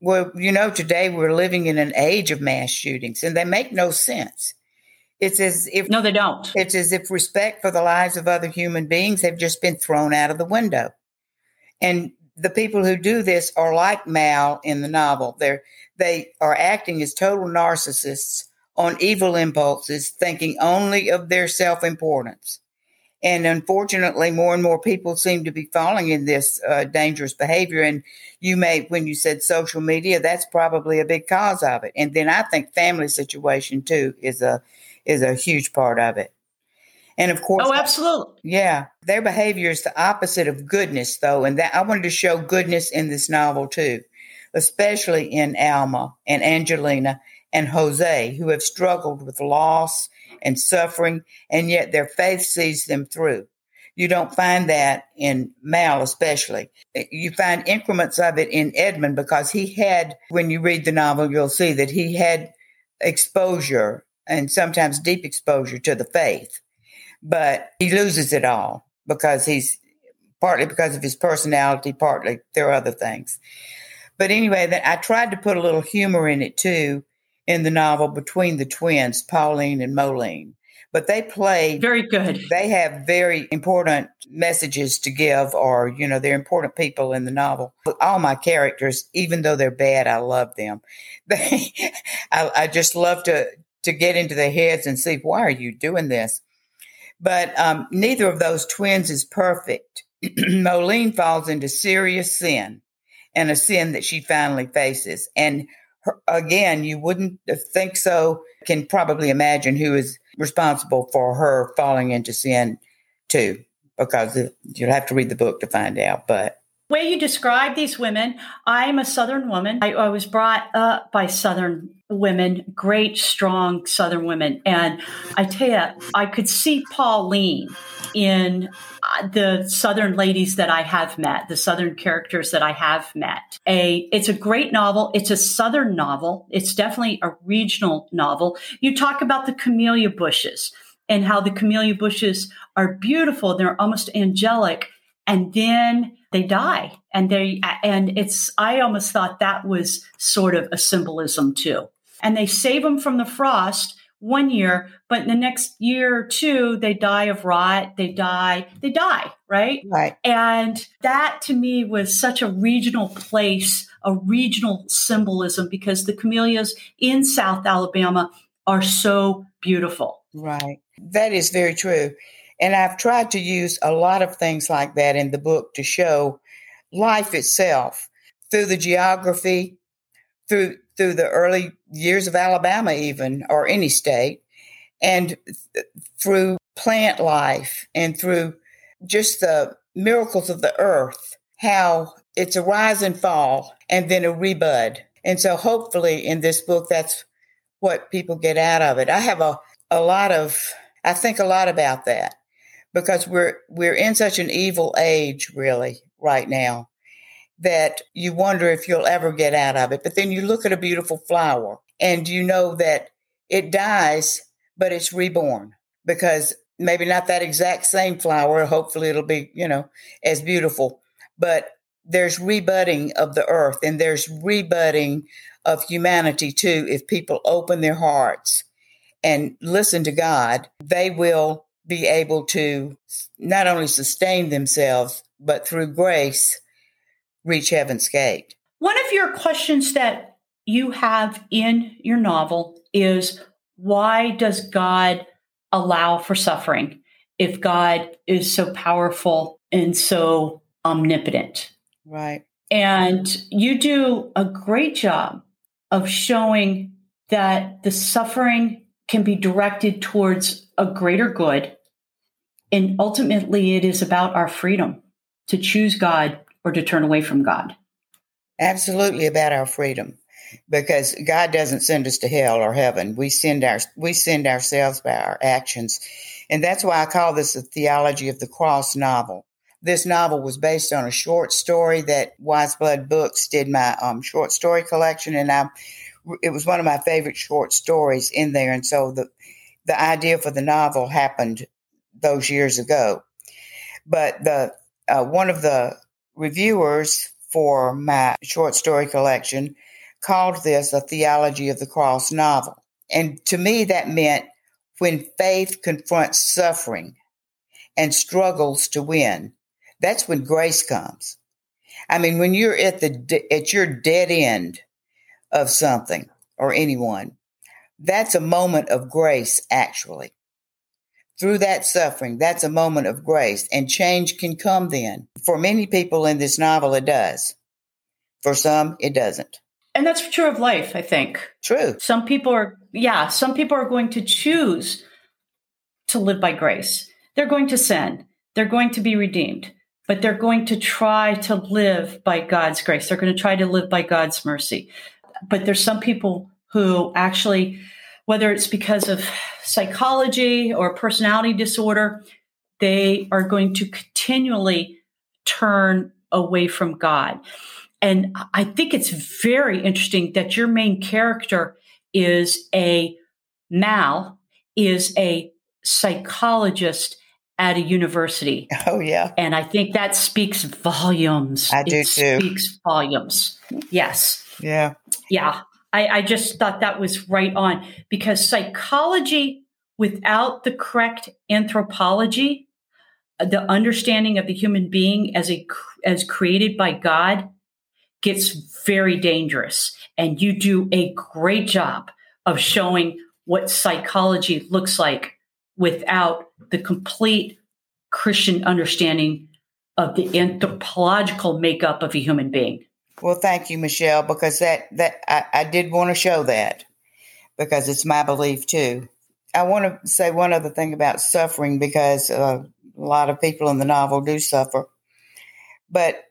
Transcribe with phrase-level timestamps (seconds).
[0.01, 3.71] well, you know, today we're living in an age of mass shootings and they make
[3.71, 4.53] no sense.
[5.19, 6.51] It's as if no, they don't.
[6.55, 10.13] It's as if respect for the lives of other human beings have just been thrown
[10.13, 10.89] out of the window.
[11.81, 15.37] And the people who do this are like Mal in the novel.
[15.39, 15.63] They're
[15.97, 18.45] they are acting as total narcissists
[18.75, 22.59] on evil impulses, thinking only of their self importance.
[23.25, 27.81] And unfortunately, more and more people seem to be falling in this uh, dangerous behavior.
[27.81, 28.03] And
[28.39, 31.91] you may, when you said social media, that's probably a big cause of it.
[31.95, 34.61] And then I think family situation too is a
[35.05, 36.33] is a huge part of it.
[37.17, 41.57] And of course, oh, absolutely, yeah, their behavior is the opposite of goodness, though, and
[41.57, 44.01] that I wanted to show goodness in this novel too
[44.55, 47.21] especially in Alma and Angelina
[47.55, 50.09] and Jose, who have struggled with loss
[50.41, 53.47] and suffering, and yet their faith sees them through.
[53.95, 56.69] You don't find that in Mal, especially.
[56.93, 61.31] You find increments of it in Edmund because he had, when you read the novel,
[61.31, 62.51] you'll see that he had
[62.99, 66.59] exposure and sometimes deep exposure to the faith,
[67.23, 69.77] but he loses it all because he's
[70.41, 73.39] partly because of his personality, partly there are other things.
[74.17, 77.05] But anyway, that I tried to put a little humor in it too
[77.47, 80.55] in the novel between the twins, Pauline and Moline.
[80.91, 82.39] But they play very good.
[82.49, 87.31] They have very important messages to give, or, you know, they're important people in the
[87.31, 87.73] novel.
[87.99, 90.81] All my characters, even though they're bad, I love them.
[91.27, 91.73] They,
[92.31, 93.47] I, I just love to,
[93.81, 96.39] to get into their heads and see, why are you doing this?
[97.19, 100.03] But um, neither of those twins is perfect.
[100.37, 102.81] Moline falls into serious sin
[103.33, 105.29] and a sin that she finally faces.
[105.35, 105.67] And
[106.27, 107.39] again, you wouldn't
[107.73, 108.43] think so.
[108.65, 112.77] Can probably imagine who is responsible for her falling into sin
[113.29, 113.63] too,
[113.97, 116.27] because you'll have to read the book to find out.
[116.27, 119.79] But way you describe these women, I'm a Southern woman.
[119.81, 124.61] I, I, was brought up by Southern women, great, strong Southern women.
[124.65, 125.01] And
[125.37, 127.69] I tell you, I could see Pauline
[128.13, 128.69] in
[129.03, 133.59] uh, the Southern ladies that I have met, the Southern characters that I have met.
[133.67, 135.11] A, it's a great novel.
[135.13, 136.47] It's a Southern novel.
[136.51, 138.57] It's definitely a regional novel.
[138.81, 140.71] You talk about the camellia bushes
[141.09, 143.57] and how the camellia bushes are beautiful.
[143.57, 144.89] They're almost angelic.
[145.27, 150.67] And then they die and they and it's i almost thought that was sort of
[150.73, 151.87] a symbolism too
[152.25, 156.25] and they save them from the frost one year but in the next year or
[156.25, 159.85] two they die of rot they die they die right?
[159.87, 160.17] Right.
[160.23, 166.75] And that to me was such a regional place a regional symbolism because the camellias
[166.97, 168.31] in south alabama
[168.67, 170.23] are so beautiful.
[170.33, 170.79] Right.
[171.11, 172.11] That is very true.
[172.59, 175.83] And I've tried to use a lot of things like that in the book to
[175.83, 176.39] show
[176.91, 178.09] life itself
[178.49, 179.77] through the geography,
[180.47, 184.41] through through the early years of Alabama, even or any state,
[185.01, 185.37] and
[185.73, 185.85] th-
[186.21, 188.55] through plant life and through
[189.05, 194.33] just the miracles of the earth, how it's a rise and fall and then a
[194.33, 194.97] rebud.
[195.23, 197.25] And so hopefully in this book, that's
[197.79, 199.09] what people get out of it.
[199.09, 199.59] I have a,
[199.89, 200.71] a lot of,
[201.03, 202.35] I think a lot about that
[202.93, 206.89] because we're, we're in such an evil age really right now
[207.59, 210.03] that you wonder if you'll ever get out of it.
[210.03, 213.09] But then you look at a beautiful flower and you know that
[213.49, 214.41] it dies,
[214.77, 215.73] but it's reborn
[216.05, 218.65] because maybe not that exact same flower.
[218.65, 219.89] Hopefully it'll be, you know,
[220.23, 221.01] as beautiful,
[221.37, 221.69] but
[222.03, 225.27] there's rebudding of the earth and there's rebudding
[225.63, 226.85] of humanity too.
[226.89, 228.63] If people open their hearts
[229.23, 232.97] and listen to God, they will be able to
[233.39, 236.59] not only sustain themselves, but through grace,
[237.45, 238.55] reach heaven's gate.
[238.79, 243.39] One of your questions that you have in your novel is
[243.77, 245.25] why does God
[245.71, 247.01] allow for suffering
[247.37, 251.71] if God is so powerful and so omnipotent?
[252.05, 252.43] Right.
[252.71, 255.43] And you do a great job
[255.91, 256.93] of showing
[257.29, 261.75] that the suffering can be directed towards a greater good.
[262.71, 265.03] And ultimately, it is about our freedom
[265.47, 267.75] to choose God or to turn away from God.
[268.59, 270.17] Absolutely about our freedom
[270.69, 273.15] because God doesn't send us to hell or heaven.
[273.15, 275.99] We send our we send ourselves by our actions.
[276.49, 279.45] And that's why I call this a theology of the cross novel.
[279.81, 284.21] This novel was based on a short story that Wise Blood Books did my um,
[284.21, 285.69] short story collection, and I
[286.41, 288.73] it was one of my favorite short stories in there.
[288.73, 289.29] And so the
[289.85, 291.67] the idea for the novel happened
[292.19, 293.23] those years ago.
[294.07, 294.73] But the
[295.07, 295.97] uh, one of the
[296.35, 299.75] reviewers for my short story collection
[300.21, 302.83] called this a theology of the cross novel.
[303.11, 304.45] And to me, that meant
[304.99, 307.15] when faith confronts suffering
[307.95, 309.53] and struggles to win,
[310.01, 311.37] that's when grace comes.
[312.09, 314.81] I mean, when you're at the at your dead end
[315.51, 317.37] of something or anyone,
[317.99, 320.34] that's a moment of grace actually.
[321.39, 325.27] Through that suffering, that's a moment of grace and change can come then.
[325.43, 327.55] For many people in this novel it does.
[328.41, 329.59] For some it doesn't.
[329.93, 331.39] And that's true of life, I think.
[331.63, 331.95] True.
[331.99, 335.03] Some people are yeah, some people are going to choose
[336.09, 337.09] to live by grace.
[337.35, 338.25] They're going to sin.
[338.53, 339.71] They're going to be redeemed
[340.07, 343.07] but they're going to try to live by God's grace.
[343.07, 344.89] They're going to try to live by God's mercy.
[345.47, 347.79] But there's some people who actually,
[348.25, 349.23] whether it's because of
[349.63, 352.23] psychology or personality disorder,
[352.79, 354.99] they are going to continually
[355.45, 357.39] turn away from God.
[358.01, 359.09] And I think it's
[359.41, 361.77] very interesting that your main character
[362.13, 363.15] is a
[363.69, 364.37] Mal,
[364.75, 365.51] is a
[365.83, 367.17] psychologist
[367.57, 368.67] at a university.
[368.85, 369.33] Oh yeah.
[369.37, 371.71] And I think that speaks volumes.
[371.73, 372.39] I do it too.
[372.39, 373.59] Speaks volumes.
[373.89, 374.43] Yes.
[374.59, 374.95] Yeah.
[375.29, 375.61] Yeah.
[375.95, 379.63] I, I just thought that was right on because psychology
[379.97, 382.67] without the correct anthropology,
[383.39, 385.65] uh, the understanding of the human being as a
[386.03, 387.47] as created by God
[388.21, 388.49] gets
[388.85, 389.95] very dangerous.
[390.17, 392.11] And you do a great job
[392.45, 395.39] of showing what psychology looks like
[395.77, 397.57] without the complete
[398.11, 399.47] Christian understanding
[399.97, 402.83] of the anthropological makeup of a human being.
[403.21, 406.83] Well, thank you, Michelle, because that that I, I did want to show that
[407.57, 409.07] because it's my belief too.
[409.53, 412.63] I want to say one other thing about suffering because uh,
[412.97, 414.87] a lot of people in the novel do suffer,
[415.89, 416.23] but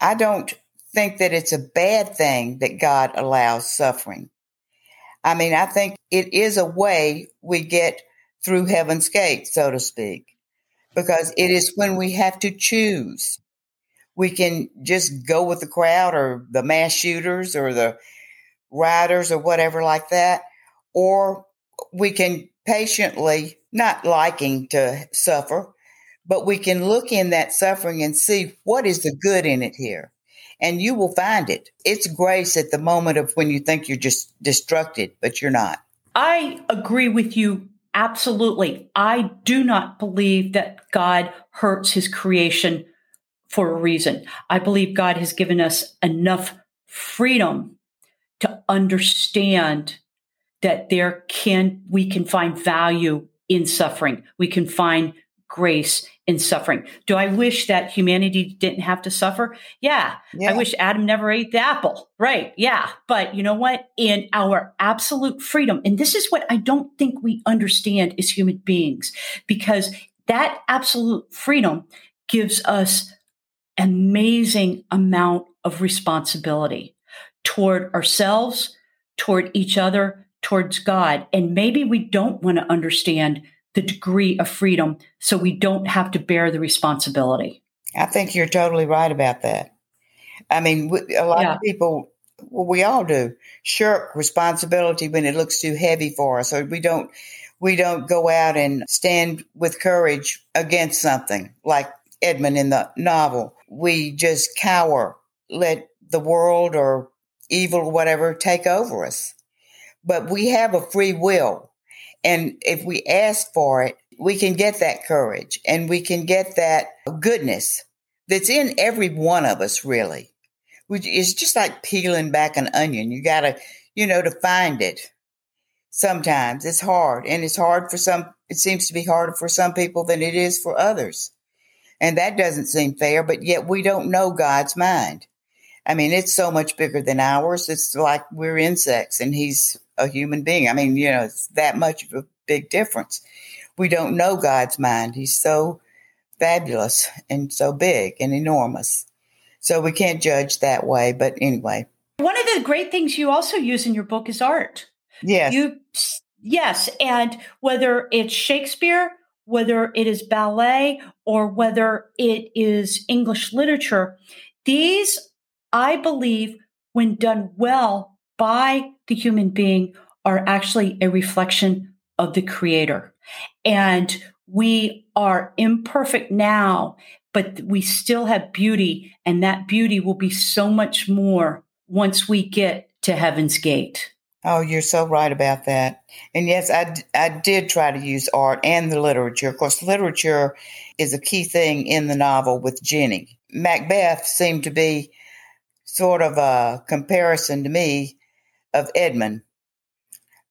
[0.00, 0.52] I don't
[0.94, 4.30] think that it's a bad thing that God allows suffering.
[5.22, 8.02] I mean, I think it is a way we get
[8.44, 10.26] through heaven's gate, so to speak,
[10.94, 13.38] because it is when we have to choose.
[14.14, 17.98] We can just go with the crowd or the mass shooters or the
[18.70, 20.42] riders or whatever like that,
[20.94, 21.46] or
[21.92, 25.72] we can patiently, not liking to suffer,
[26.26, 29.74] but we can look in that suffering and see what is the good in it
[29.74, 30.12] here.
[30.60, 31.70] And you will find it.
[31.84, 35.78] It's grace at the moment of when you think you're just destructed, but you're not.
[36.14, 38.90] I agree with you Absolutely.
[38.96, 42.86] I do not believe that God hurts his creation
[43.52, 44.24] for a reason.
[44.50, 46.54] I believe God has given us enough
[46.86, 47.76] freedom
[48.40, 49.98] to understand
[50.62, 54.24] that there can we can find value in suffering.
[54.38, 55.12] We can find
[55.48, 56.86] grace in suffering.
[57.06, 59.54] Do I wish that humanity didn't have to suffer?
[59.82, 60.14] Yeah.
[60.32, 60.50] yeah.
[60.50, 62.08] I wish Adam never ate the apple.
[62.18, 62.54] Right.
[62.56, 62.88] Yeah.
[63.06, 63.90] But you know what?
[63.98, 68.58] In our absolute freedom, and this is what I don't think we understand as human
[68.58, 69.12] beings,
[69.46, 69.94] because
[70.26, 71.84] that absolute freedom
[72.28, 73.12] gives us
[73.82, 76.94] amazing amount of responsibility
[77.44, 78.76] toward ourselves,
[79.16, 81.26] toward each other, towards God.
[81.32, 83.42] And maybe we don't want to understand
[83.74, 87.62] the degree of freedom so we don't have to bear the responsibility.
[87.96, 89.74] I think you're totally right about that.
[90.50, 91.54] I mean, a lot yeah.
[91.54, 92.10] of people,
[92.50, 96.80] well, we all do, shirk responsibility when it looks too heavy for us, or we
[96.80, 97.10] don't,
[97.60, 101.88] we don't go out and stand with courage against something like
[102.20, 103.54] Edmund in the novel.
[103.74, 105.16] We just cower,
[105.48, 107.08] let the world or
[107.48, 109.34] evil or whatever take over us.
[110.04, 111.70] But we have a free will.
[112.22, 116.56] And if we ask for it, we can get that courage and we can get
[116.56, 116.86] that
[117.20, 117.82] goodness
[118.28, 120.30] that's in every one of us, really.
[120.90, 123.10] It's just like peeling back an onion.
[123.10, 123.56] You got to,
[123.94, 125.00] you know, to find it.
[125.90, 129.72] Sometimes it's hard and it's hard for some, it seems to be harder for some
[129.72, 131.31] people than it is for others.
[132.02, 135.28] And that doesn't seem fair, but yet we don't know God's mind.
[135.86, 137.68] I mean, it's so much bigger than ours.
[137.68, 140.68] It's like we're insects and he's a human being.
[140.68, 143.22] I mean, you know, it's that much of a big difference.
[143.78, 145.14] We don't know God's mind.
[145.14, 145.80] He's so
[146.40, 149.06] fabulous and so big and enormous.
[149.60, 151.12] So we can't judge that way.
[151.12, 151.86] But anyway.
[152.18, 154.90] One of the great things you also use in your book is art.
[155.22, 155.54] Yes.
[155.54, 155.78] You,
[156.40, 156.90] yes.
[157.00, 159.12] And whether it's Shakespeare,
[159.44, 164.16] whether it is ballet, or whether it is English literature,
[164.64, 165.18] these
[165.72, 166.56] I believe,
[166.92, 169.94] when done well by the human being,
[170.24, 173.14] are actually a reflection of the creator.
[173.64, 176.96] And we are imperfect now,
[177.32, 179.16] but we still have beauty.
[179.24, 184.11] And that beauty will be so much more once we get to heaven's gate.
[184.44, 186.02] Oh, you're so right about that.
[186.34, 189.48] And yes, I, I did try to use art and the literature.
[189.48, 190.56] Of course, literature
[190.98, 193.38] is a key thing in the novel with Jenny.
[193.52, 195.12] Macbeth seemed to be
[195.84, 198.16] sort of a comparison to me
[198.74, 199.42] of Edmund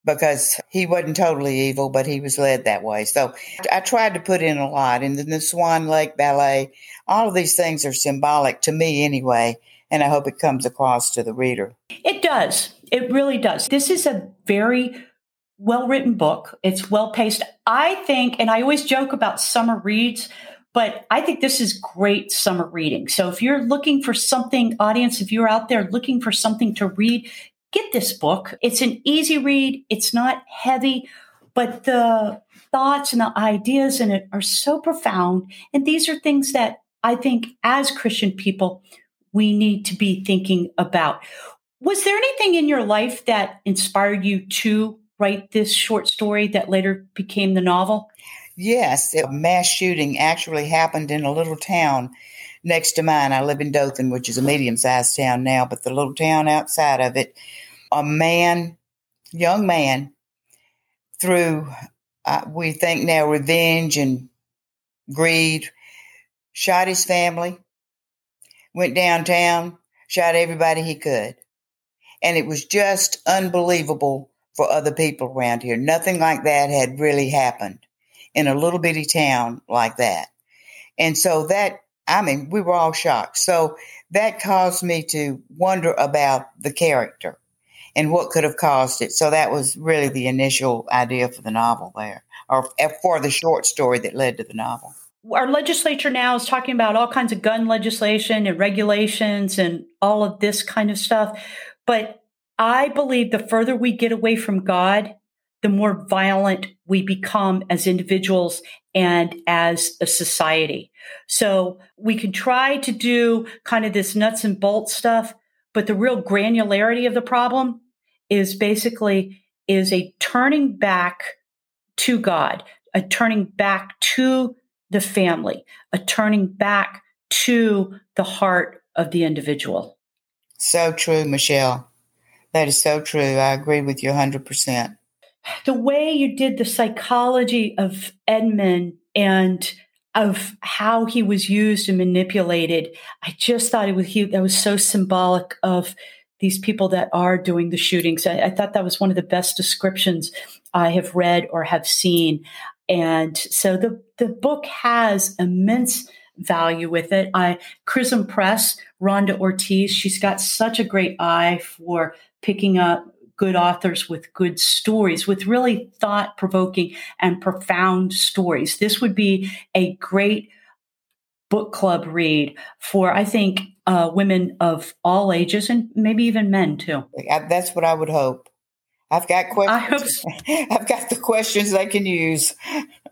[0.06, 3.06] because he wasn't totally evil, but he was led that way.
[3.06, 3.34] So
[3.72, 5.04] I tried to put in a lot.
[5.04, 6.72] And then the Swan Lake Ballet,
[7.08, 9.58] all of these things are symbolic to me anyway.
[9.92, 11.76] And I hope it comes across to the reader.
[11.90, 12.74] It does.
[12.92, 13.68] It really does.
[13.68, 14.96] This is a very
[15.58, 16.58] well written book.
[16.64, 17.44] It's well paced.
[17.68, 20.30] I think, and I always joke about summer reads,
[20.74, 23.10] but I think this is great summer reading.
[23.10, 26.88] So if you're looking for something, audience, if you're out there looking for something to
[26.88, 27.30] read,
[27.72, 28.58] get this book.
[28.62, 29.86] It's an easy read.
[29.90, 31.10] It's not heavy,
[31.54, 35.52] but the thoughts and the ideas in it are so profound.
[35.74, 38.84] And these are things that I think as Christian people,
[39.34, 41.24] we need to be thinking about.
[41.80, 46.70] Was there anything in your life that inspired you to write this short story that
[46.70, 48.10] later became the novel?
[48.56, 52.12] Yes, a mass shooting actually happened in a little town
[52.64, 53.34] next to mine.
[53.34, 56.48] I live in Dothan, which is a medium sized town now, but the little town
[56.48, 57.36] outside of it,
[57.92, 58.78] a man,
[59.32, 60.14] young man,
[61.20, 61.68] through,
[62.26, 64.30] uh, we think now, revenge and
[65.12, 65.70] greed,
[66.52, 67.58] shot his family,
[68.74, 71.36] went downtown, shot everybody he could.
[72.24, 75.78] And it was just unbelievable for other people around here.
[75.78, 77.80] Nothing like that had really happened
[78.34, 80.28] in a little bitty town like that.
[80.98, 83.38] And so that, I mean, we were all shocked.
[83.38, 83.78] So
[84.12, 87.38] that caused me to wonder about the character
[87.96, 89.12] and what could have caused it.
[89.12, 93.30] So that was really the initial idea for the novel there, or eh, for the
[93.30, 94.94] short story that led to the novel.
[95.30, 100.24] Our legislature now is talking about all kinds of gun legislation and regulations and all
[100.24, 101.40] of this kind of stuff.
[101.86, 102.24] But
[102.58, 105.16] I believe the further we get away from God,
[105.62, 108.62] the more violent we become as individuals
[108.96, 110.92] and as a society.
[111.28, 115.34] So we can try to do kind of this nuts and bolts stuff,
[115.74, 117.82] but the real granularity of the problem
[118.30, 121.24] is basically is a turning back
[121.98, 124.56] to God, a turning back to
[124.92, 129.98] the family, a turning back to the heart of the individual.
[130.58, 131.90] So true, Michelle.
[132.54, 133.22] That is so true.
[133.22, 134.98] I agree with you 100%
[135.66, 139.74] the way you did the psychology of Edmund and
[140.14, 144.58] of how he was used and manipulated, I just thought it was he, that was
[144.58, 145.96] so symbolic of
[146.40, 148.28] these people that are doing the shootings.
[148.28, 150.32] I, I thought that was one of the best descriptions
[150.74, 152.44] I have read or have seen.
[152.92, 157.30] And so the the book has immense value with it.
[157.34, 163.06] I Chrism Press, Rhonda Ortiz, she's got such a great eye for picking up
[163.38, 168.78] good authors with good stories, with really thought provoking and profound stories.
[168.78, 170.50] This would be a great
[171.50, 176.78] book club read for, I think, uh, women of all ages and maybe even men
[176.78, 177.06] too.
[177.50, 178.48] That's what I would hope.
[179.12, 180.22] I've got questions.
[180.22, 180.30] So.
[180.72, 182.56] I've got the questions I can use.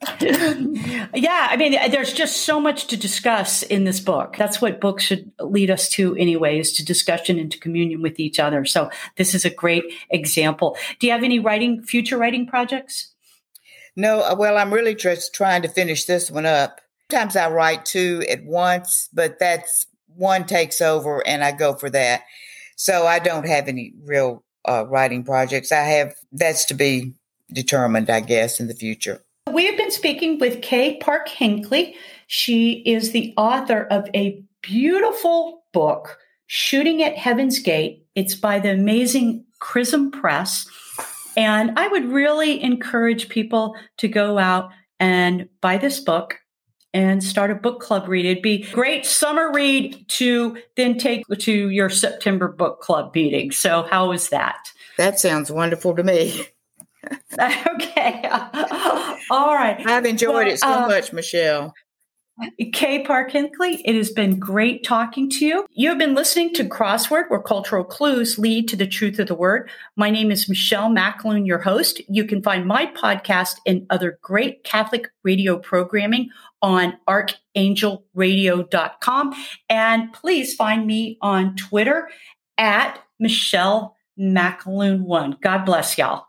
[0.21, 4.37] yeah, I mean, there's just so much to discuss in this book.
[4.37, 8.39] That's what books should lead us to, anyways, to discussion and to communion with each
[8.39, 8.63] other.
[8.63, 10.77] So this is a great example.
[10.99, 13.13] Do you have any writing, future writing projects?
[13.97, 16.79] No, uh, well, I'm really just trying to finish this one up.
[17.11, 19.85] Sometimes I write two at once, but that's
[20.15, 22.21] one takes over and I go for that.
[22.77, 25.71] So I don't have any real uh, writing projects.
[25.71, 27.13] I have that's to be
[27.51, 29.23] determined, I guess, in the future.
[29.51, 31.95] We have been speaking with Kay Park Hinckley.
[32.27, 38.05] She is the author of a beautiful book, Shooting at Heaven's Gate.
[38.15, 40.67] It's by the amazing Chrism Press.
[41.35, 46.37] And I would really encourage people to go out and buy this book
[46.93, 48.25] and start a book club read.
[48.25, 53.51] It'd be great summer read to then take to your September book club meeting.
[53.51, 54.71] So how is that?
[54.97, 56.47] That sounds wonderful to me.
[57.39, 58.29] okay.
[59.31, 59.81] All right.
[59.85, 61.73] I've enjoyed well, it so uh, much, Michelle.
[62.73, 65.65] Kay Park Hinckley, it has been great talking to you.
[65.71, 69.35] You have been listening to Crossword, where cultural clues lead to the truth of the
[69.35, 69.69] word.
[69.95, 72.01] My name is Michelle McAloon, your host.
[72.07, 76.29] You can find my podcast and other great Catholic radio programming
[76.61, 79.33] on archangelradio.com.
[79.69, 82.09] And please find me on Twitter
[82.57, 85.39] at Michelle McAloon1.
[85.41, 86.25] God bless y'all.